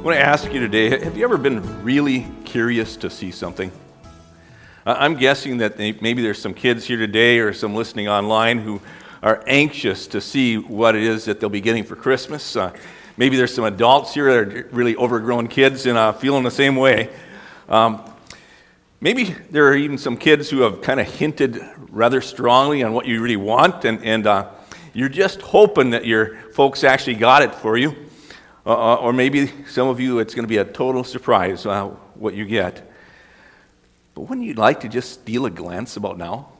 [0.00, 3.70] I want to ask you today have you ever been really curious to see something?
[4.86, 8.80] I'm guessing that maybe there's some kids here today or some listening online who
[9.22, 12.56] are anxious to see what it is that they'll be getting for Christmas.
[12.56, 12.72] Uh,
[13.18, 16.76] maybe there's some adults here that are really overgrown kids and uh, feeling the same
[16.76, 17.10] way.
[17.68, 18.02] Um,
[19.02, 23.04] maybe there are even some kids who have kind of hinted rather strongly on what
[23.04, 24.48] you really want, and, and uh,
[24.94, 27.94] you're just hoping that your folks actually got it for you.
[28.70, 32.34] Uh, or maybe some of you, it's going to be a total surprise uh, what
[32.34, 32.88] you get.
[34.14, 36.52] But wouldn't you like to just steal a glance about now?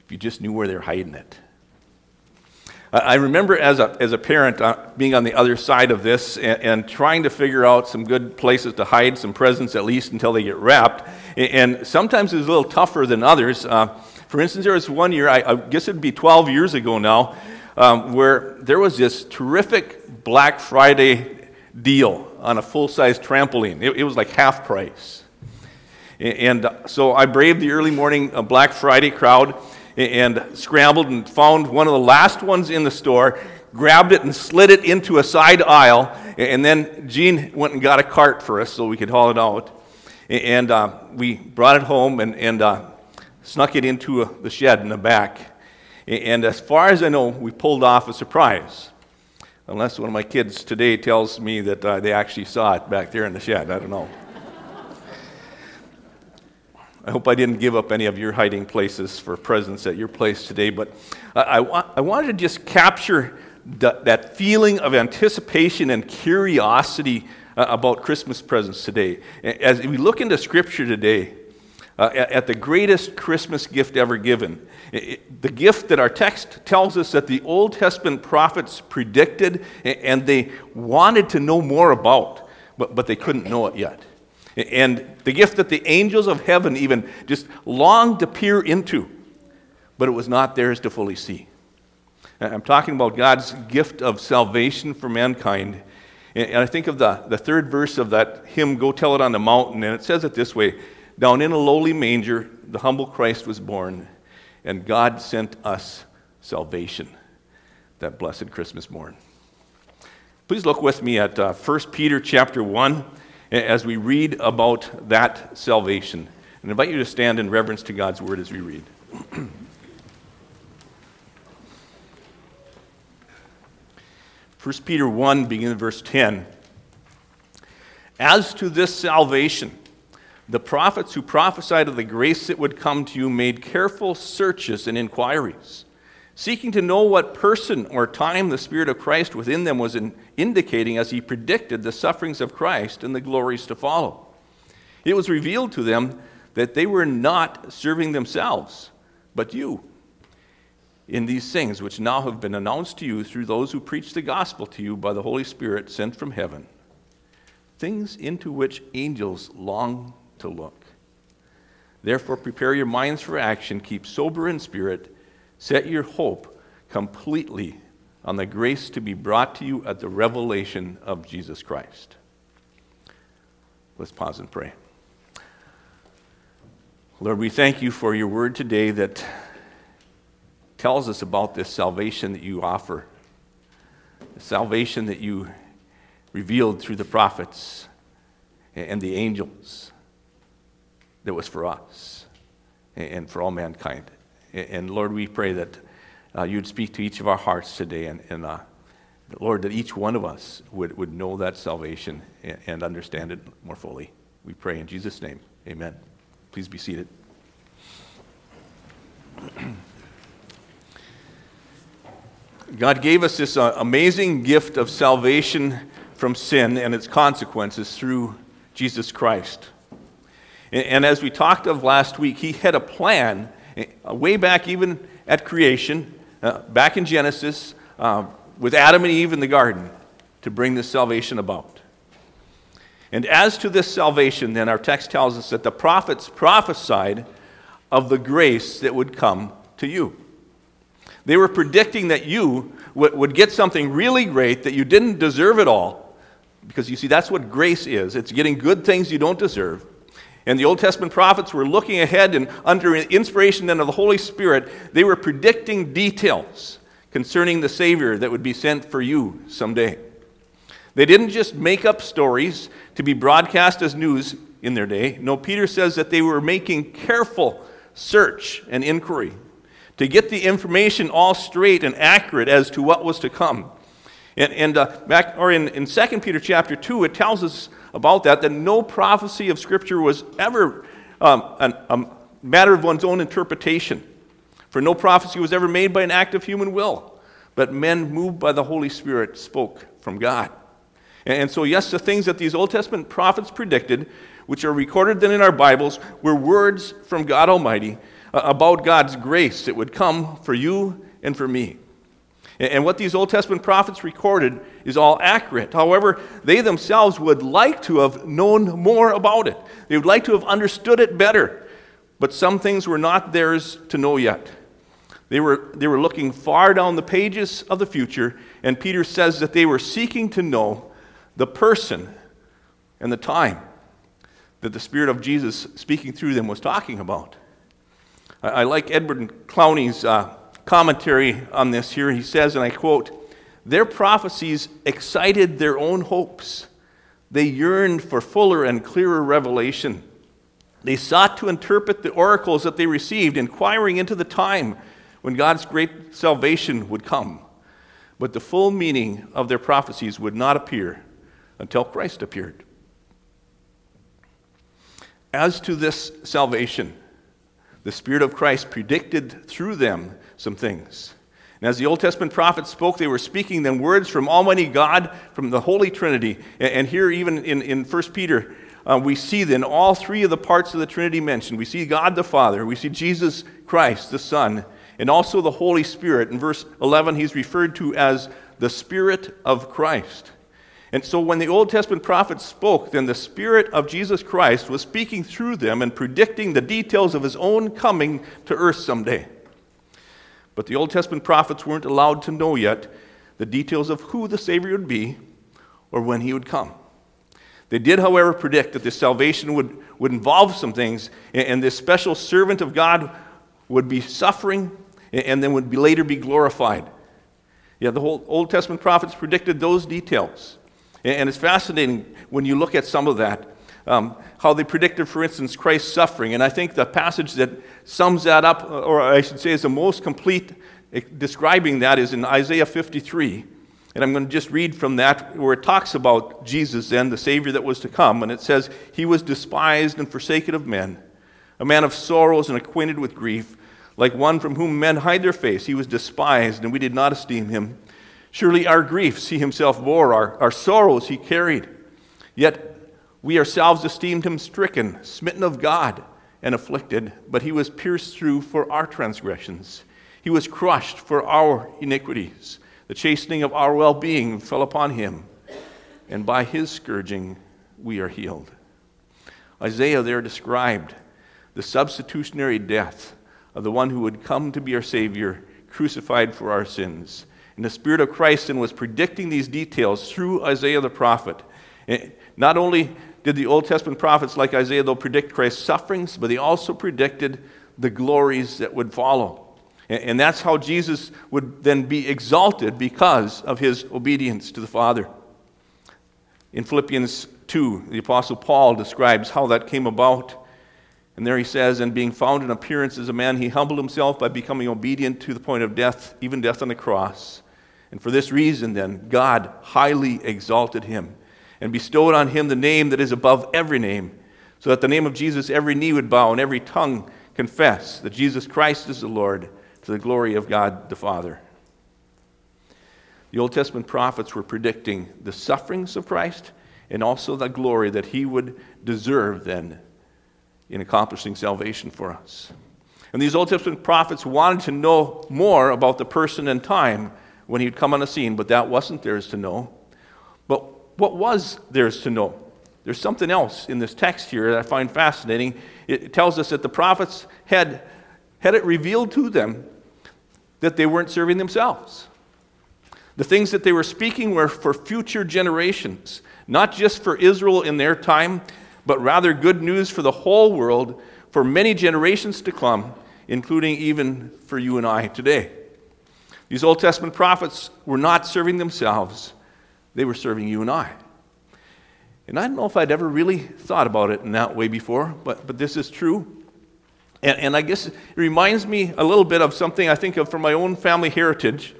[0.00, 1.38] If you just knew where they're hiding it.
[2.90, 6.36] I remember as a, as a parent uh, being on the other side of this
[6.36, 10.12] and, and, trying to figure out some good places to hide some presents at least
[10.12, 11.08] until they get wrapped.
[11.38, 13.64] And sometimes it's a little tougher than others.
[13.64, 13.86] Uh,
[14.28, 17.34] for instance, there was one year, I, I guess it'd be 12 years ago now,
[17.76, 21.38] um, where there was this terrific Black Friday
[21.80, 23.82] deal on a full size trampoline.
[23.82, 25.22] It, it, was like half price.
[26.20, 29.56] And so I braved the early morning uh, Black Friday crowd
[29.96, 33.38] and scrambled and found one of the last ones in the store,
[33.72, 36.14] grabbed it and slid it into a side aisle.
[36.38, 39.38] And then Jean went and got a cart for us so we could haul it
[39.38, 39.70] out.
[40.28, 42.90] And uh, we brought it home and, and uh,
[43.42, 45.51] snuck it into a, uh, the shed in the back.
[46.06, 48.90] And as far as I know, we pulled off a surprise.
[49.68, 53.12] Unless one of my kids today tells me that uh, they actually saw it back
[53.12, 53.70] there in the shed.
[53.70, 54.08] I don't know.
[57.04, 60.08] I hope I didn't give up any of your hiding places for presents at your
[60.08, 60.92] place today, but
[61.34, 63.36] I, I, I wanted to just capture
[63.66, 67.26] the, that feeling of anticipation and curiosity
[67.56, 69.20] uh, about Christmas presents today.
[69.42, 71.34] As we look into Scripture today,
[71.98, 74.66] uh, at the greatest Christmas gift ever given.
[74.92, 80.52] the gift that our text tells us that the Old Testament prophets predicted and they
[80.74, 82.48] wanted to know more about,
[82.78, 84.00] but, but they couldn't know it yet.
[84.56, 89.08] And the gift that the angels of heaven even just longed to peer into,
[89.98, 91.48] but it was not theirs to fully see.
[92.40, 95.80] I'm talking about God's gift of salvation for mankind.
[96.34, 99.32] And I think of the, the third verse of that hymn, Go Tell It on
[99.32, 100.74] the Mountain, and it says it this way
[101.22, 104.08] down in a lowly manger, the humble Christ was born,
[104.64, 106.04] and God sent us
[106.40, 107.08] salvation
[108.00, 109.16] that blessed Christmas morn.
[110.48, 113.04] Please look with me at uh, 1 Peter chapter 1
[113.52, 116.26] as we read about that salvation.
[116.62, 118.82] And I invite you to stand in reverence to God's word as we read.
[119.30, 119.48] 1
[124.84, 126.44] Peter 1, beginning verse 10.
[128.18, 129.78] As to this salvation,
[130.52, 134.86] the prophets who prophesied of the grace that would come to you made careful searches
[134.86, 135.86] and inquiries,
[136.34, 140.14] seeking to know what person or time the Spirit of Christ within them was in
[140.36, 144.26] indicating as he predicted the sufferings of Christ and the glories to follow.
[145.06, 146.20] It was revealed to them
[146.52, 148.90] that they were not serving themselves,
[149.34, 149.82] but you
[151.08, 154.20] in these things which now have been announced to you through those who preach the
[154.20, 156.66] gospel to you by the Holy Spirit sent from heaven,
[157.78, 160.84] things into which angels long to look.
[162.02, 165.14] Therefore, prepare your minds for action, keep sober in spirit,
[165.58, 167.80] set your hope completely
[168.24, 172.16] on the grace to be brought to you at the revelation of Jesus Christ.
[173.98, 174.72] Let's pause and pray.
[177.20, 179.24] Lord, we thank you for your word today that
[180.76, 183.06] tells us about this salvation that you offer,
[184.34, 185.48] the salvation that you
[186.32, 187.86] revealed through the prophets
[188.74, 189.91] and the angels
[191.24, 192.26] that was for us
[192.96, 194.10] and for all mankind.
[194.52, 195.78] And Lord, we pray that
[196.36, 198.58] uh, you'd speak to each of our hearts today, and, and uh,
[199.40, 203.40] Lord, that each one of us would, would know that salvation and, and understand it
[203.64, 204.10] more fully.
[204.44, 205.40] We pray in Jesus' name.
[205.66, 205.94] Amen.
[206.50, 207.08] Please be seated.
[212.78, 215.78] God gave us this uh, amazing gift of salvation
[216.14, 218.34] from sin and its consequences through
[218.74, 219.68] Jesus Christ.
[220.72, 225.06] And as we talked of last week, he had a plan uh, way back even
[225.26, 228.24] at creation, uh, back in Genesis, uh,
[228.58, 229.90] with Adam and Eve in the garden.
[230.42, 231.80] to bring this salvation about.
[233.10, 237.26] And as to this salvation, then, our text tells us that the prophets prophesied
[237.90, 240.16] of the grace that would come to you.
[241.24, 245.68] They were predicting that you would get something really great, that you didn't deserve at
[245.68, 246.16] all.
[246.66, 249.84] Because you see, that's what grace is it's getting good things you don't deserve.
[250.46, 254.18] And the Old Testament prophets were looking ahead and under inspiration then of the Holy
[254.18, 256.78] Spirit, they were predicting details
[257.12, 259.98] concerning the Savior that would be sent for you someday.
[260.94, 265.18] They didn't just make up stories to be broadcast as news in their day.
[265.20, 267.64] No, Peter says that they were making careful
[267.94, 269.32] search and inquiry
[269.96, 273.70] to get the information all straight and accurate as to what was to come.
[274.36, 278.40] And, and uh, or in, in 2 Peter chapter 2, it tells us about that,
[278.42, 280.86] that no prophecy of Scripture was ever
[281.20, 282.06] um, an, a
[282.42, 284.02] matter of one's own interpretation.
[284.70, 287.20] For no prophecy was ever made by an act of human will,
[287.54, 290.50] but men moved by the Holy Spirit spoke from God.
[291.26, 294.08] And, and so, yes, the things that these Old Testament prophets predicted,
[294.46, 297.98] which are recorded then in our Bibles, were words from God Almighty
[298.32, 301.76] uh, about God's grace that would come for you and for me.
[302.62, 305.72] And what these Old Testament prophets recorded is all accurate.
[305.72, 309.58] However, they themselves would like to have known more about it.
[309.88, 311.66] They would like to have understood it better.
[312.20, 314.48] But some things were not theirs to know yet.
[315.28, 319.40] They were, they were looking far down the pages of the future, and Peter says
[319.40, 320.92] that they were seeking to know
[321.36, 322.14] the person
[323.00, 323.60] and the time
[324.60, 327.34] that the Spirit of Jesus speaking through them was talking about.
[328.40, 330.36] I, I like Edward Clowney's uh,
[330.72, 332.10] commentary on this here.
[332.10, 333.30] He says, and I quote,
[333.66, 336.66] Their prophecies excited their own hopes.
[337.30, 340.02] They yearned for fuller and clearer revelation.
[340.82, 344.78] They sought to interpret the oracles that they received, inquiring into the time
[345.20, 347.40] when God's great salvation would come.
[348.18, 351.04] But the full meaning of their prophecies would not appear
[351.58, 352.64] until Christ appeared.
[355.34, 356.96] As to this salvation,
[357.84, 361.14] the Spirit of Christ predicted through them some things.
[361.60, 365.16] And as the Old Testament prophets spoke, they were speaking then words from Almighty God,
[365.32, 366.38] from the Holy Trinity.
[366.58, 370.36] And here, even in, in 1 Peter, uh, we see then all three of the
[370.36, 371.56] parts of the Trinity mentioned.
[371.58, 374.64] We see God the Father, we see Jesus Christ the Son,
[374.98, 376.30] and also the Holy Spirit.
[376.30, 378.28] In verse 11, he's referred to as
[378.58, 380.32] the Spirit of Christ.
[380.90, 384.82] And so when the Old Testament prophets spoke, then the Spirit of Jesus Christ was
[384.82, 389.28] speaking through them and predicting the details of his own coming to earth someday.
[390.54, 392.92] But the Old Testament prophets weren't allowed to know yet
[393.38, 395.16] the details of who the Savior would be
[395.90, 396.72] or when he would come.
[397.70, 402.14] They did, however, predict that this salvation would, would involve some things, and this special
[402.14, 403.10] servant of God
[403.68, 404.70] would be suffering
[405.12, 406.90] and then would be later be glorified.
[407.80, 410.58] Yeah, the whole Old Testament prophets predicted those details.
[411.02, 413.56] And it's fascinating when you look at some of that,
[413.86, 416.34] um, how they predicted, for instance, Christ's suffering.
[416.34, 417.50] And I think the passage that
[417.84, 420.50] sums that up, uh, or I should say is the most complete
[420.92, 423.44] eh, describing that, is in Isaiah 53.
[423.94, 427.16] And I'm going to just read from that where it talks about Jesus then, the
[427.16, 428.24] Savior that was to come.
[428.24, 431.00] And it says, He was despised and forsaken of men,
[431.60, 433.56] a man of sorrows and acquainted with grief,
[433.96, 435.66] like one from whom men hide their face.
[435.66, 437.78] He was despised, and we did not esteem him.
[438.32, 441.68] Surely our griefs he himself bore, our, our sorrows he carried.
[442.34, 442.71] Yet
[443.22, 446.02] we ourselves esteemed him stricken, smitten of God,
[446.42, 449.84] and afflicted, but he was pierced through for our transgressions.
[450.22, 452.58] He was crushed for our iniquities.
[452.88, 455.24] The chastening of our well being fell upon him,
[456.08, 457.36] and by his scourging
[457.80, 458.50] we are healed.
[459.60, 460.94] Isaiah there described
[461.54, 463.14] the substitutionary death
[463.54, 467.26] of the one who would come to be our Savior, crucified for our sins.
[467.56, 471.40] And the Spirit of Christ then was predicting these details through Isaiah the prophet.
[471.86, 476.28] Eh, not only did the Old Testament prophets like Isaiah, though, predict Christ's sufferings, but
[476.28, 477.42] they also predicted
[477.78, 479.48] the glories that would follow.
[479.88, 485.08] And that's how Jesus would then be exalted because of his obedience to the Father.
[486.52, 490.46] In Philippians 2, the Apostle Paul describes how that came about.
[491.16, 494.18] And there he says, And being found in appearance as a man, he humbled himself
[494.18, 497.42] by becoming obedient to the point of death, even death on the cross.
[497.90, 501.14] And for this reason, then, God highly exalted him
[501.62, 504.18] and bestowed on him the name that is above every name,
[504.58, 508.12] so that the name of Jesus every knee would bow and every tongue confess that
[508.12, 509.48] Jesus Christ is the Lord
[509.82, 511.40] to the glory of God the Father.
[513.30, 516.50] The Old Testament prophets were predicting the sufferings of Christ
[516.90, 519.78] and also the glory that he would deserve then
[520.68, 522.52] in accomplishing salvation for us.
[523.12, 527.12] And these Old Testament prophets wanted to know more about the person and time
[527.46, 529.72] when he'd come on the scene, but that wasn't theirs to know.
[530.48, 530.64] But
[530.96, 532.38] what was theirs to know?
[532.84, 535.54] There's something else in this text here that I find fascinating.
[535.86, 537.82] It tells us that the prophets had,
[538.40, 539.66] had it revealed to them
[540.60, 542.08] that they weren't serving themselves.
[543.16, 547.76] The things that they were speaking were for future generations, not just for Israel in
[547.76, 548.40] their time,
[548.86, 552.94] but rather good news for the whole world for many generations to come,
[553.28, 555.50] including even for you and I today.
[556.48, 559.32] These Old Testament prophets were not serving themselves,
[559.94, 560.92] they were serving you and I.
[562.28, 565.14] And I don't know if I'd ever really thought about it in that way before,
[565.24, 566.44] but, but this is true.
[567.22, 570.28] And, and I guess it reminds me a little bit of something I think of
[570.28, 571.74] from my own family heritage.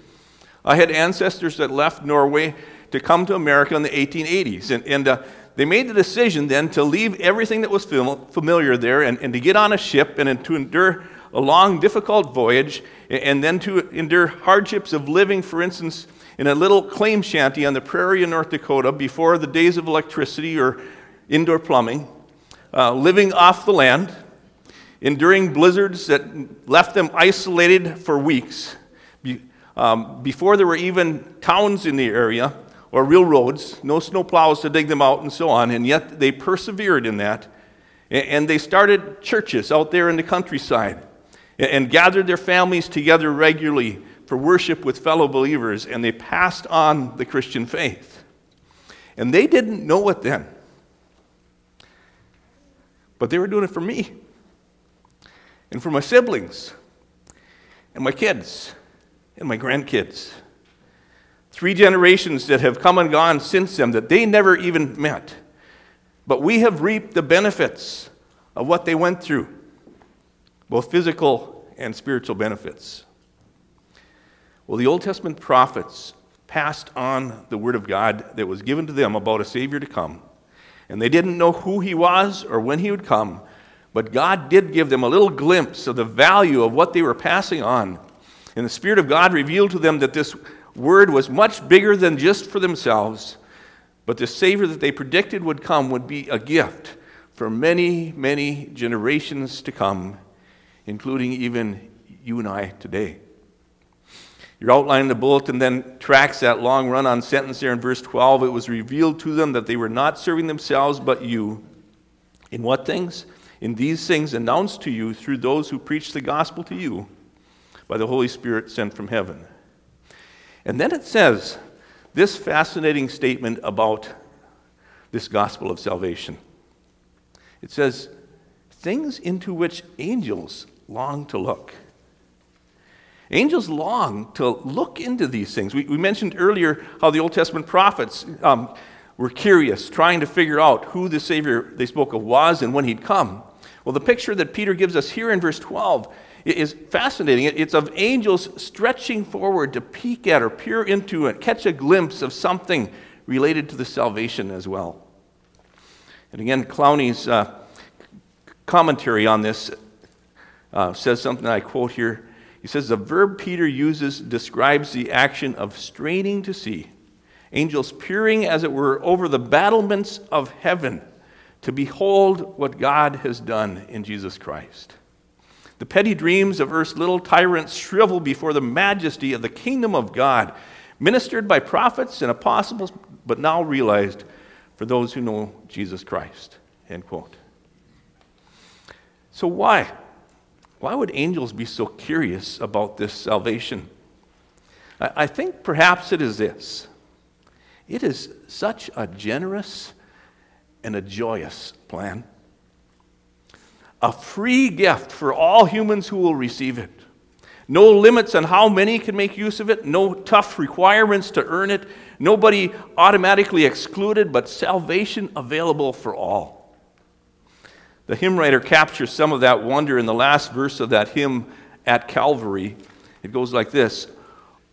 [0.65, 2.55] I had ancestors that left Norway
[2.91, 4.71] to come to America in the 1880s.
[4.71, 5.23] And, and uh,
[5.57, 9.41] they made the decision then to leave everything that was familiar there and, and to
[9.41, 11.05] get on a ship and to endure
[11.35, 16.07] a long, difficult voyage and then to endure hardships of living, for instance,
[16.39, 19.87] in a little claim shanty on the prairie in North Dakota before the days of
[19.87, 20.81] electricity or
[21.29, 22.09] indoor plumbing,
[22.75, 24.15] uh, living off the land,
[25.01, 28.77] enduring blizzards that left them isolated for weeks.
[29.23, 29.43] Be,
[29.77, 32.55] um, before there were even towns in the area
[32.91, 36.21] or real roads, no snow plows to dig them out and so on, and yet
[36.21, 37.49] they persevered in that.
[38.11, 41.03] And, they started churches out there in the countryside
[41.59, 47.19] and gathered their families together regularly for worship with fellow believers, and they passed on
[47.19, 48.25] the Christian faith.
[49.15, 50.47] And they didn't know it then.
[53.19, 54.11] But they were doing it for me
[55.71, 56.73] and for my siblings
[57.95, 58.75] and my kids
[59.37, 60.33] and my grandkids.
[61.51, 65.35] Three generations that have come and gone since them that they never even met.
[66.27, 68.09] But we have reaped the benefits
[68.57, 69.55] of what they went through,
[70.71, 73.05] both physical and spiritual benefits.
[74.73, 76.15] Well, the Old Testament prophets
[76.47, 79.85] passed on the word of God that was given to them about a Savior to
[79.85, 80.23] come.
[80.89, 83.43] And they didn't know who he was or when he would come,
[83.93, 87.13] but God did give them a little glimpse of the value of what they were
[87.13, 87.99] passing on.
[88.57, 90.35] And the Spirit of God revealed to them that this
[90.75, 93.37] word was much bigger than just for themselves,
[94.07, 96.97] but the Savior that they predicted would come would be a gift
[97.35, 100.17] for many, many generations to come,
[100.87, 101.91] including even
[102.25, 103.19] you and I today.
[104.63, 108.01] Your outline in the bulletin then tracks that long run on sentence there in verse
[108.01, 108.45] 12.
[108.45, 111.67] It was revealed to them that they were not serving themselves but you.
[112.53, 113.27] In what things?
[113.61, 117.09] In these things announced to you through those who preach the gospel to you
[117.89, 119.47] by the Holy Spirit sent from heaven.
[120.65, 121.59] And then it says
[122.15, 124.15] this fascinating statement about
[125.11, 126.39] this gospel of salvation.
[127.63, 128.11] It says,
[128.71, 131.75] things into which angels long to look.
[133.33, 135.75] Angels long to look into these things.
[135.75, 138.75] We, we mentioned earlier how the Old Testament prophets um,
[139.17, 142.85] were curious, trying to figure out who the Savior they spoke of was and when
[142.85, 143.43] he'd come.
[143.85, 147.45] Well, the picture that Peter gives us here in verse 12 is fascinating.
[147.45, 152.21] It's of angels stretching forward to peek at or peer into and catch a glimpse
[152.21, 152.93] of something
[153.27, 155.07] related to the salvation as well.
[156.33, 157.55] And again, Clowney's uh,
[158.67, 159.71] commentary on this
[160.73, 162.29] uh, says something I quote here.
[162.63, 166.89] He says the verb Peter uses describes the action of straining to see,
[167.53, 171.03] angels peering, as it were, over the battlements of heaven
[171.63, 174.95] to behold what God has done in Jesus Christ.
[175.79, 180.13] The petty dreams of earth's little tyrants shrivel before the majesty of the kingdom of
[180.13, 180.55] God,
[181.01, 182.93] ministered by prophets and apostles,
[183.27, 184.23] but now realized
[184.77, 186.59] for those who know Jesus Christ.
[186.89, 187.35] End quote.
[189.33, 189.91] So, why?
[190.83, 193.89] Why would angels be so curious about this salvation?
[195.01, 196.89] I think perhaps it is this
[197.87, 199.93] it is such a generous
[200.83, 202.25] and a joyous plan
[204.03, 206.91] a free gift for all humans who will receive it.
[207.69, 211.71] No limits on how many can make use of it, no tough requirements to earn
[211.71, 211.87] it,
[212.19, 216.62] nobody automatically excluded, but salvation available for all.
[218.13, 221.47] The hymn writer captures some of that wonder in the last verse of that hymn
[221.87, 222.77] at Calvary.
[223.23, 224.07] It goes like this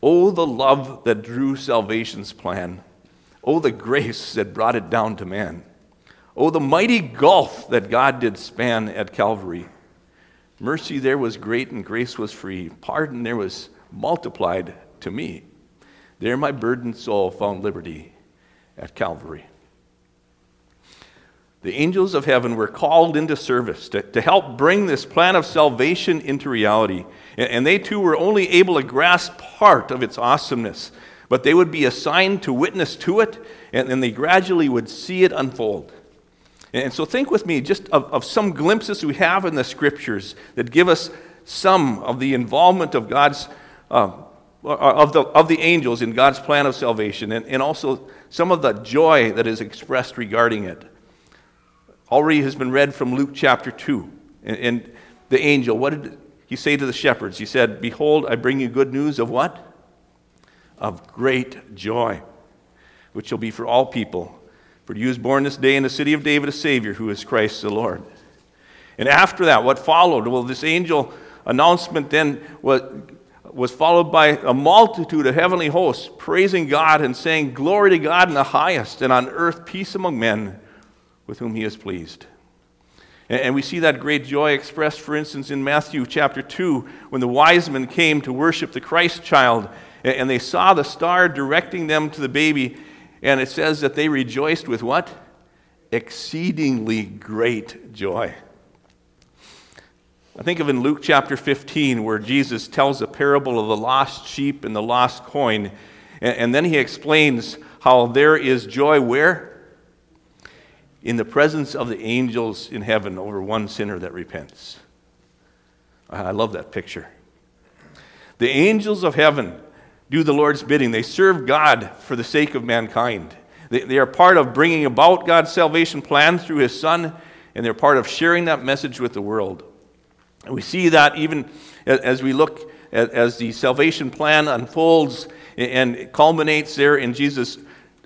[0.04, 2.84] Oh, the love that drew salvation's plan.
[3.42, 5.64] Oh, the grace that brought it down to man.
[6.36, 9.70] Oh, the mighty gulf that God did span at Calvary.
[10.60, 12.68] Mercy there was great and grace was free.
[12.82, 15.46] Pardon there was multiplied to me.
[16.20, 18.14] There my burdened soul found liberty
[18.78, 19.46] at Calvary.
[21.62, 25.46] The angels of heaven were called into service to, to help bring this plan of
[25.46, 27.06] salvation into reality.
[27.38, 30.92] And, and they too were only able to grasp part of its awesomeness.
[31.30, 33.38] but they would be assigned to witness to it,
[33.72, 35.94] and then they gradually would see it unfold.
[36.74, 40.36] And so think with me just of, of some glimpses we have in the scriptures
[40.56, 41.10] that give us
[41.46, 43.48] some of the involvement of God's,
[43.90, 44.12] uh,
[44.64, 48.62] of, the, of the angels in God's plan of salvation, and, and also some of
[48.62, 50.84] the joy that is expressed regarding it.
[52.12, 54.12] Already has been read from Luke chapter 2.
[54.44, 54.92] And, and
[55.30, 57.38] the angel, what did he say to the shepherds?
[57.38, 59.64] He said, Behold, I bring you good news of what?
[60.80, 62.22] Of great joy,
[63.14, 64.40] which shall be for all people.
[64.86, 67.24] For you is born this day in the city of David a Savior, who is
[67.24, 68.02] Christ the Lord.
[68.98, 70.28] And after that, what followed?
[70.28, 71.14] Well, this angel
[71.46, 72.82] announcement then was,
[73.44, 78.30] was followed by a multitude of heavenly hosts praising God and saying, Glory to God
[78.30, 80.60] in the highest, and on earth peace among men
[81.30, 82.26] with whom he is pleased.
[83.30, 87.28] And we see that great joy expressed, for instance, in Matthew chapter 2, when the
[87.28, 89.70] wise men came to worship the Christ child,
[90.04, 92.78] and they saw the star directing them to the baby,
[93.22, 95.10] and it says that they rejoiced with what?
[95.92, 98.34] Exceedingly great joy.
[100.38, 104.26] I think of in Luke chapter 15, where Jesus tells a parable of the lost
[104.26, 105.70] sheep and the lost coin,
[106.22, 109.49] and then he explains how there is joy where?
[111.02, 114.80] In the presence of the angels in heaven over one sinner that repents.
[116.10, 117.08] I love that picture.
[118.40, 119.62] The angels of heaven
[120.10, 120.92] do the Lord's bidding.
[120.92, 123.36] They serve God for the sake of mankind.
[123.70, 127.14] They, they are part of bringing about God's salvation plan through His Son,
[127.54, 129.64] and they're part of sharing that message with the world.
[130.46, 131.50] And we see that even
[131.86, 135.28] as we look as the salvation plan unfolds
[135.58, 137.58] and culminates there in Jesus'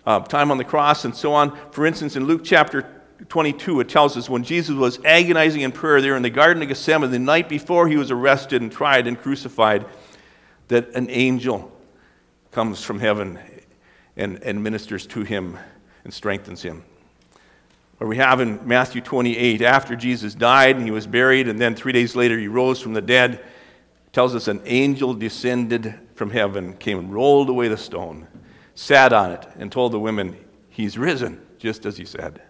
[0.06, 1.58] uh, time on the cross and so on.
[1.72, 2.90] For instance, in Luke chapter
[3.30, 6.70] 22, it tells us when Jesus was agonizing in prayer there in the Garden of
[6.70, 9.86] Gethsemane the night before he was arrested and tried and crucified,
[10.68, 11.72] that an angel
[12.52, 13.40] comes from heaven
[14.16, 15.58] and, and ministers to him
[16.04, 16.84] and strengthens him.
[18.00, 21.76] Or we have in Matthew 28, after Jesus died and he was buried, and then
[21.76, 23.44] three days later he rose from the dead,
[24.12, 28.28] tells us an angel descended from heaven, came and rolled away the stone,
[28.76, 30.36] sat on it, and told the women,
[30.70, 32.42] He's risen, just as he said.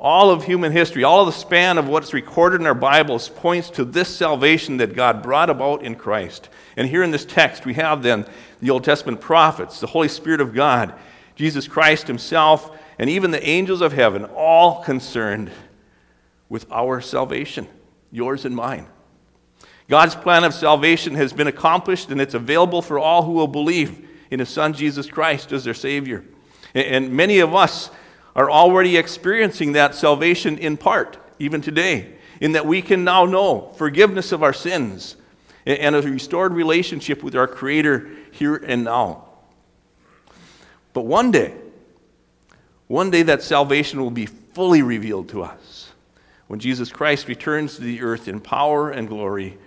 [0.00, 3.70] All of human history, all of the span of what's recorded in our Bibles points
[3.70, 6.48] to this salvation that God brought about in Christ.
[6.76, 8.26] And here in this text, we have then
[8.60, 10.94] the Old Testament prophets, the Holy Spirit of God,
[11.36, 15.52] Jesus Christ Himself, and even the angels of heaven, all concerned
[16.48, 17.68] with our salvation,
[18.10, 18.86] yours and mine.
[19.88, 24.08] God's plan of salvation has been accomplished, and it's available for all who will believe
[24.30, 26.24] in His Son, Jesus Christ, as their Savior.
[26.74, 27.90] And many of us
[28.34, 33.72] are already experiencing that salvation in part, even today, in that we can now know
[33.76, 35.16] forgiveness of our sins
[35.66, 39.24] and a restored relationship with our Creator here and now.
[40.92, 41.54] But one day,
[42.86, 45.92] one day that salvation will be fully revealed to us
[46.46, 49.58] when Jesus Christ returns to the earth in power and glory.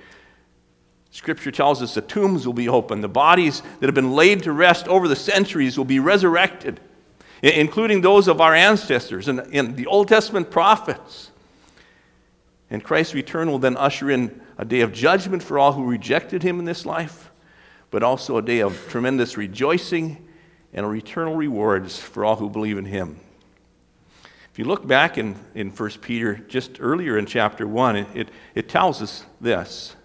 [1.17, 4.51] Scripture tells us the tombs will be open, the bodies that have been laid to
[4.51, 6.79] rest over the centuries will be resurrected,
[7.41, 11.31] including those of our ancestors and, and the Old Testament prophets.
[12.69, 16.43] And Christ's return will then usher in a day of judgment for all who rejected
[16.43, 17.31] him in this life,
[17.89, 20.23] but also a day of tremendous rejoicing
[20.71, 23.19] and eternal rewards for all who believe in him.
[24.51, 28.29] If you look back in, in 1 Peter, just earlier in chapter 1, it, it,
[28.53, 29.95] it tells us this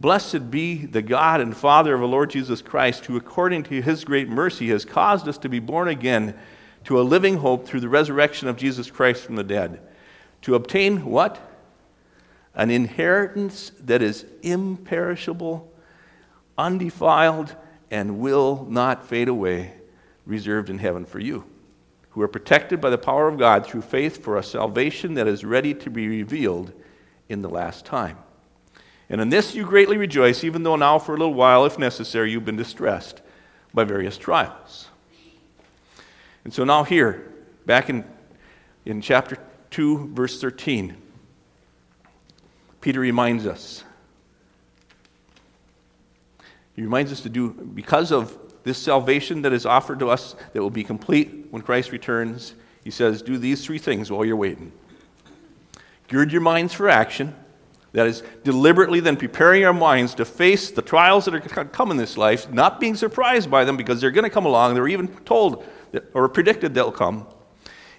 [0.00, 4.04] Blessed be the God and Father of our Lord Jesus Christ, who according to his
[4.04, 6.38] great mercy has caused us to be born again
[6.84, 9.80] to a living hope through the resurrection of Jesus Christ from the dead,
[10.42, 11.40] to obtain what?
[12.54, 15.68] An inheritance that is imperishable,
[16.56, 17.56] undefiled,
[17.90, 19.72] and will not fade away,
[20.26, 21.44] reserved in heaven for you,
[22.10, 25.44] who are protected by the power of God through faith for a salvation that is
[25.44, 26.72] ready to be revealed
[27.28, 28.16] in the last time.
[29.10, 32.30] And in this you greatly rejoice, even though now for a little while, if necessary,
[32.30, 33.22] you've been distressed
[33.72, 34.88] by various trials.
[36.44, 37.32] And so now, here,
[37.66, 38.04] back in,
[38.84, 39.38] in chapter
[39.70, 40.96] 2, verse 13,
[42.80, 43.84] Peter reminds us
[46.78, 50.62] he reminds us to do, because of this salvation that is offered to us that
[50.62, 54.70] will be complete when Christ returns, he says, do these three things while you're waiting.
[56.06, 57.34] Gird your minds for action.
[57.98, 61.64] That is, deliberately then preparing our minds to face the trials that are going to
[61.64, 64.74] come in this life, not being surprised by them because they're going to come along.
[64.74, 67.26] They're even told that, or predicted they'll come.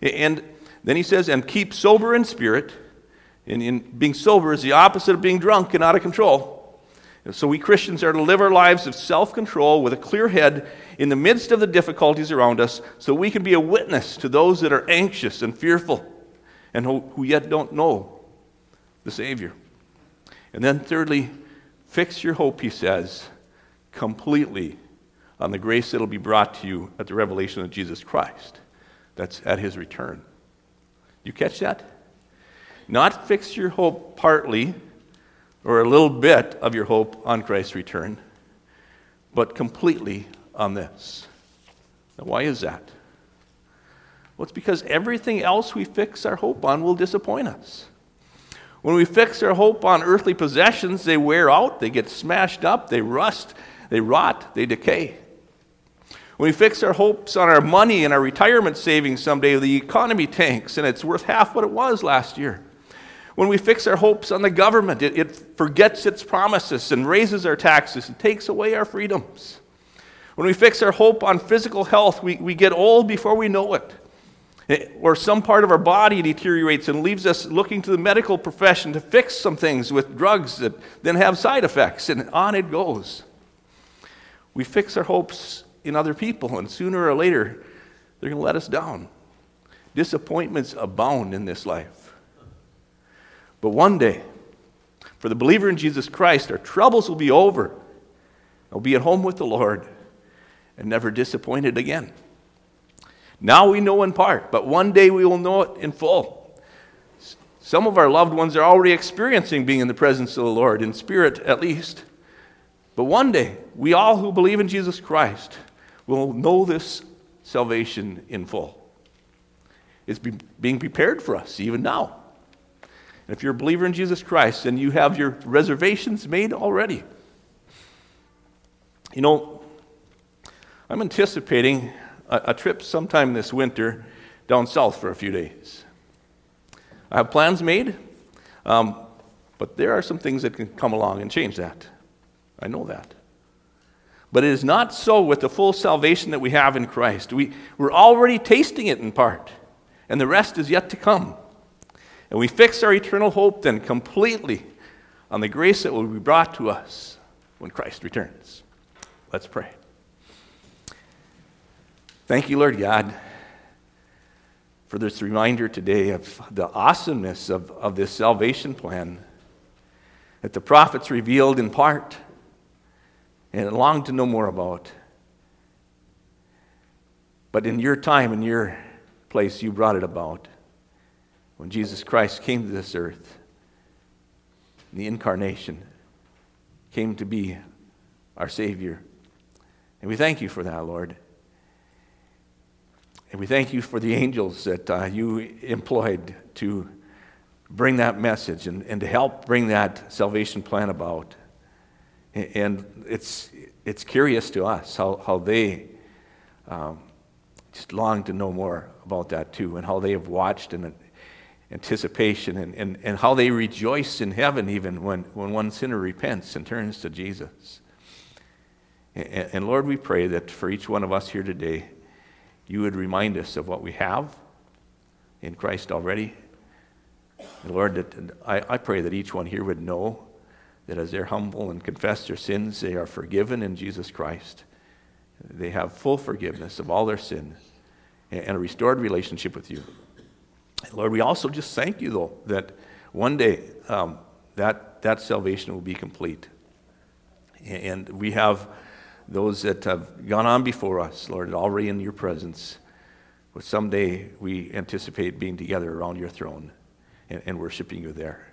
[0.01, 0.41] And
[0.85, 2.71] then he says, and keep sober in spirit.
[3.45, 6.79] And in being sober is the opposite of being drunk and out of control.
[7.31, 10.69] So, we Christians are to live our lives of self control with a clear head
[10.97, 14.29] in the midst of the difficulties around us so we can be a witness to
[14.29, 16.09] those that are anxious and fearful
[16.73, 18.21] and who, who yet don't know
[19.03, 19.51] the Savior.
[20.53, 21.29] And then, thirdly,
[21.87, 23.27] fix your hope, he says,
[23.91, 24.77] completely
[25.39, 28.59] on the grace that will be brought to you at the revelation of Jesus Christ.
[29.15, 30.21] That's at his return.
[31.23, 31.83] You catch that?
[32.87, 34.73] Not fix your hope partly
[35.63, 38.17] or a little bit of your hope on Christ's return,
[39.33, 41.27] but completely on this.
[42.17, 42.81] Now, why is that?
[44.37, 47.85] Well, it's because everything else we fix our hope on will disappoint us.
[48.81, 52.89] When we fix our hope on earthly possessions, they wear out, they get smashed up,
[52.89, 53.53] they rust,
[53.89, 55.17] they rot, they decay.
[56.37, 60.25] When we fix our hopes on our money and our retirement savings someday, the economy
[60.25, 62.63] tanks and it's worth half what it was last year.
[63.35, 67.45] When we fix our hopes on the government, it, it forgets its promises and raises
[67.45, 69.59] our taxes and takes away our freedoms.
[70.35, 73.73] When we fix our hope on physical health, we, we get old before we know
[73.73, 73.93] it.
[75.01, 78.93] Or some part of our body deteriorates and leaves us looking to the medical profession
[78.93, 83.23] to fix some things with drugs that then have side effects, and on it goes.
[84.53, 87.63] We fix our hopes in other people, and sooner or later,
[88.19, 89.07] they're going to let us down.
[89.95, 92.13] Disappointments abound in this life.
[93.61, 94.21] But one day,
[95.17, 97.73] for the believer in Jesus Christ, our troubles will be over.
[98.69, 99.87] We'll be at home with the Lord
[100.77, 102.13] and never disappointed again.
[103.41, 106.39] Now we know in part, but one day we will know it in full.
[107.61, 110.81] Some of our loved ones are already experiencing being in the presence of the Lord,
[110.81, 112.03] in spirit at least.
[112.95, 115.57] But one day, we all who believe in Jesus Christ
[116.05, 117.03] will know this
[117.43, 118.81] salvation in full.
[120.07, 122.15] It's be, being prepared for us even now.
[122.81, 127.03] And if you're a believer in Jesus Christ, then you have your reservations made already.
[129.13, 129.61] You know,
[130.89, 131.93] I'm anticipating
[132.29, 134.05] a, trip sometime this winter
[134.47, 135.83] down south for a few days.
[137.11, 137.95] I have plans made,
[138.65, 138.95] um,
[139.57, 141.87] but there are some things that can come along and change that.
[142.59, 143.13] I know that.
[144.31, 147.33] But it is not so with the full salvation that we have in Christ.
[147.33, 149.51] We, we're already tasting it in part,
[150.07, 151.35] and the rest is yet to come.
[152.29, 154.63] And we fix our eternal hope then completely
[155.31, 157.17] on the grace that will be brought to us
[157.57, 158.63] when Christ returns.
[159.31, 159.71] Let's pray.
[162.29, 163.11] Thank you, Lord God,
[164.85, 169.25] for this reminder today of the awesomeness of, of this salvation plan
[170.41, 172.15] that the prophets revealed in part
[173.51, 174.91] and longed to know more about.
[177.51, 178.77] But in your time, in your
[179.29, 180.47] place, you brought it about.
[181.57, 183.39] When Jesus Christ came to this earth,
[184.93, 185.81] the incarnation
[186.91, 187.57] came to be
[188.37, 189.01] our Savior.
[190.03, 191.15] And we thank you for that, Lord.
[193.31, 196.89] And we thank you for the angels that uh, you employed to
[197.69, 201.35] bring that message and, and to help bring that salvation plan about.
[202.33, 203.51] And it's,
[203.85, 205.89] it's curious to us how, how they
[206.67, 206.99] um,
[207.71, 210.93] just long to know more about that too, and how they have watched in
[211.71, 216.55] anticipation, and, and, and how they rejoice in heaven even when, when one sinner repents
[216.55, 217.81] and turns to Jesus.
[219.13, 221.89] And, and Lord, we pray that for each one of us here today,
[222.69, 224.33] you would remind us of what we have
[225.41, 226.33] in Christ already.
[227.63, 230.23] And Lord, that I, I pray that each one here would know
[230.85, 234.63] that as they're humble and confess their sins, they are forgiven in Jesus Christ.
[235.43, 237.55] They have full forgiveness of all their sin
[238.31, 239.83] and a restored relationship with you.
[240.93, 242.71] Lord, we also just thank you, though, that
[243.13, 244.19] one day um,
[244.55, 246.47] that, that salvation will be complete.
[247.65, 248.67] And we have
[249.29, 252.79] those that have gone on before us, Lord, already in your presence.
[253.53, 256.71] But someday we anticipate being together around your throne
[257.29, 258.47] and, and worshiping you there.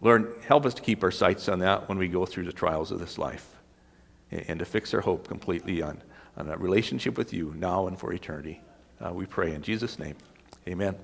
[0.00, 2.90] Lord, help us to keep our sights on that when we go through the trials
[2.90, 3.46] of this life
[4.30, 6.02] and to fix our hope completely on,
[6.36, 8.60] on a relationship with you now and for eternity.
[9.00, 10.16] Uh, we pray in Jesus' name.
[10.68, 10.96] Amen.